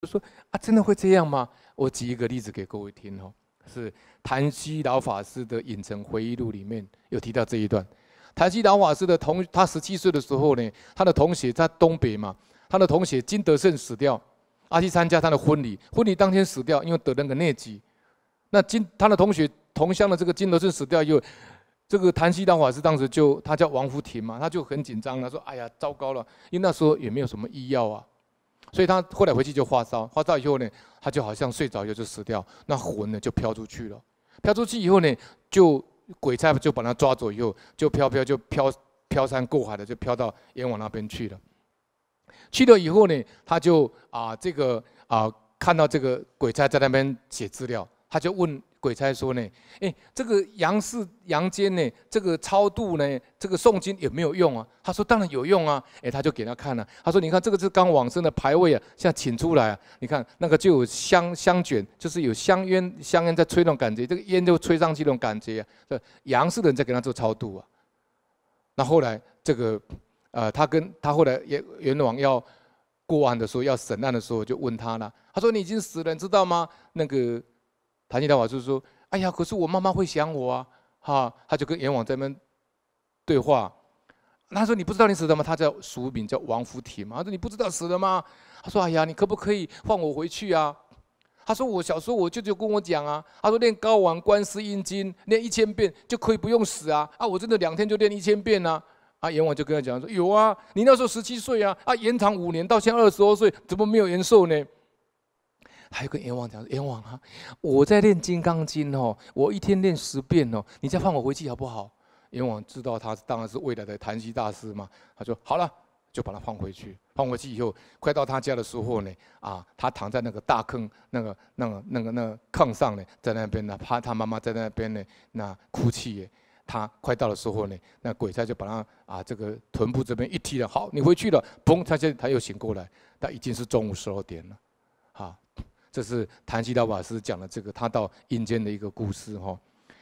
[0.00, 1.46] 就说啊，真的会这样吗？
[1.74, 3.30] 我举一个例子给各位听哦，
[3.66, 3.92] 是
[4.22, 7.86] 昙溪老法师的《影城回忆录》里面有提到这一段。
[8.34, 12.34] 昙溪老法师的同，他十七岁的时候呢，他的同学在东北嘛，
[12.66, 14.18] 他的同学金德胜死掉，
[14.70, 17.78] 他去参加他的婚礼，婚礼当天死掉，因为得那个疟疾。
[18.48, 21.20] 那金他的同学同乡的这个金德胜死掉以后，
[21.86, 28.02] 这个昙溪老法师当时就他叫王福亭嘛，他就很紧张了，说：“哎呀，糟糕了，因为那时候也没有什么医药啊。”
[28.72, 30.68] 所以他后来回去就发烧，发烧以后呢，
[31.00, 34.00] 他就好像睡着以后就死掉，那魂呢就飘出去了。
[34.42, 35.14] 飘出去以后呢，
[35.50, 35.84] 就
[36.18, 38.72] 鬼差就把他抓走以后，就飘飘就飘
[39.08, 41.38] 飘山过海的就飘到阎王那边去了。
[42.52, 48.60] 去了以后呢，他就啊这个啊看到这个鬼差在那边写资料，他就问。
[48.82, 49.46] 鬼差说呢，
[49.80, 54.66] 诶，这个阳世阳间呢，这个超度呢，这个诵经有没有用啊？
[54.82, 56.88] 他说当然有用啊，诶，他就给他看了。
[57.04, 65.66] 他说你看这个是刚往生的牌位啊，现在请出来啊，你看那个就有香香卷，就是有香烟香烟在吹那种感觉，这个烟就吹上去那种感觉啊。
[65.86, 67.64] 这阳世的人在给他做超度啊。
[68.76, 69.78] 那后来这个
[70.30, 72.42] 呃，他跟他后来阎阎王要
[73.04, 75.12] 过案的时候，要审案的时候，就问他了。
[75.34, 76.66] 他说你已经死了，你知道吗？
[76.94, 77.42] 那个。
[78.10, 80.66] 昙溪老法师说：“哎呀，可是我妈妈会想我啊，
[80.98, 82.36] 哈！”他就跟阎王在那边
[83.24, 83.72] 对话。
[84.50, 87.18] 他说：“你不知道你死了吗？”他叫俗名叫王福田嘛。
[87.18, 88.22] 他说：“你不知道死了吗？”
[88.64, 90.76] 他说：“哎呀，你可不可以放我回去啊？”
[91.46, 97.08] 他说：“我小时候我舅舅跟我讲啊，他说练高王观世音经练一千遍就可以不用死啊！
[97.16, 98.82] 啊，我真的两天就练一千遍啊！”
[99.20, 104.64] 啊，阎王就跟他讲说：“有啊，你那时候十七岁啊，啊，延长五年到现在二十多岁，怎么没有延寿呢？”
[105.90, 107.20] 还有跟阎王讲，阎王啊，
[107.60, 111.90] 我在练《金刚经》哦，我一天练十遍哦，你再放我回去好不好？
[112.30, 115.68] 阎王知道他当然是未来的昙溪大师嘛，他说好了，
[116.12, 116.96] 就把他放回去。
[117.14, 126.30] 放回去以后，快到他家的时候呢，啊，他躺在那个大坑那个那个那个那个炕上呢，在那边呢，怕他妈妈在那边呢，那哭泣耶。
[126.66, 134.56] 他快到的时候呢，那鬼差就把他啊这个臀部这边一踢了，好，你回去了，砰，他就他又醒过来，他已经是中午十二点了，
[135.92, 139.58] 这是昙溪老法师讲的这个他到阴间的一个故事哈。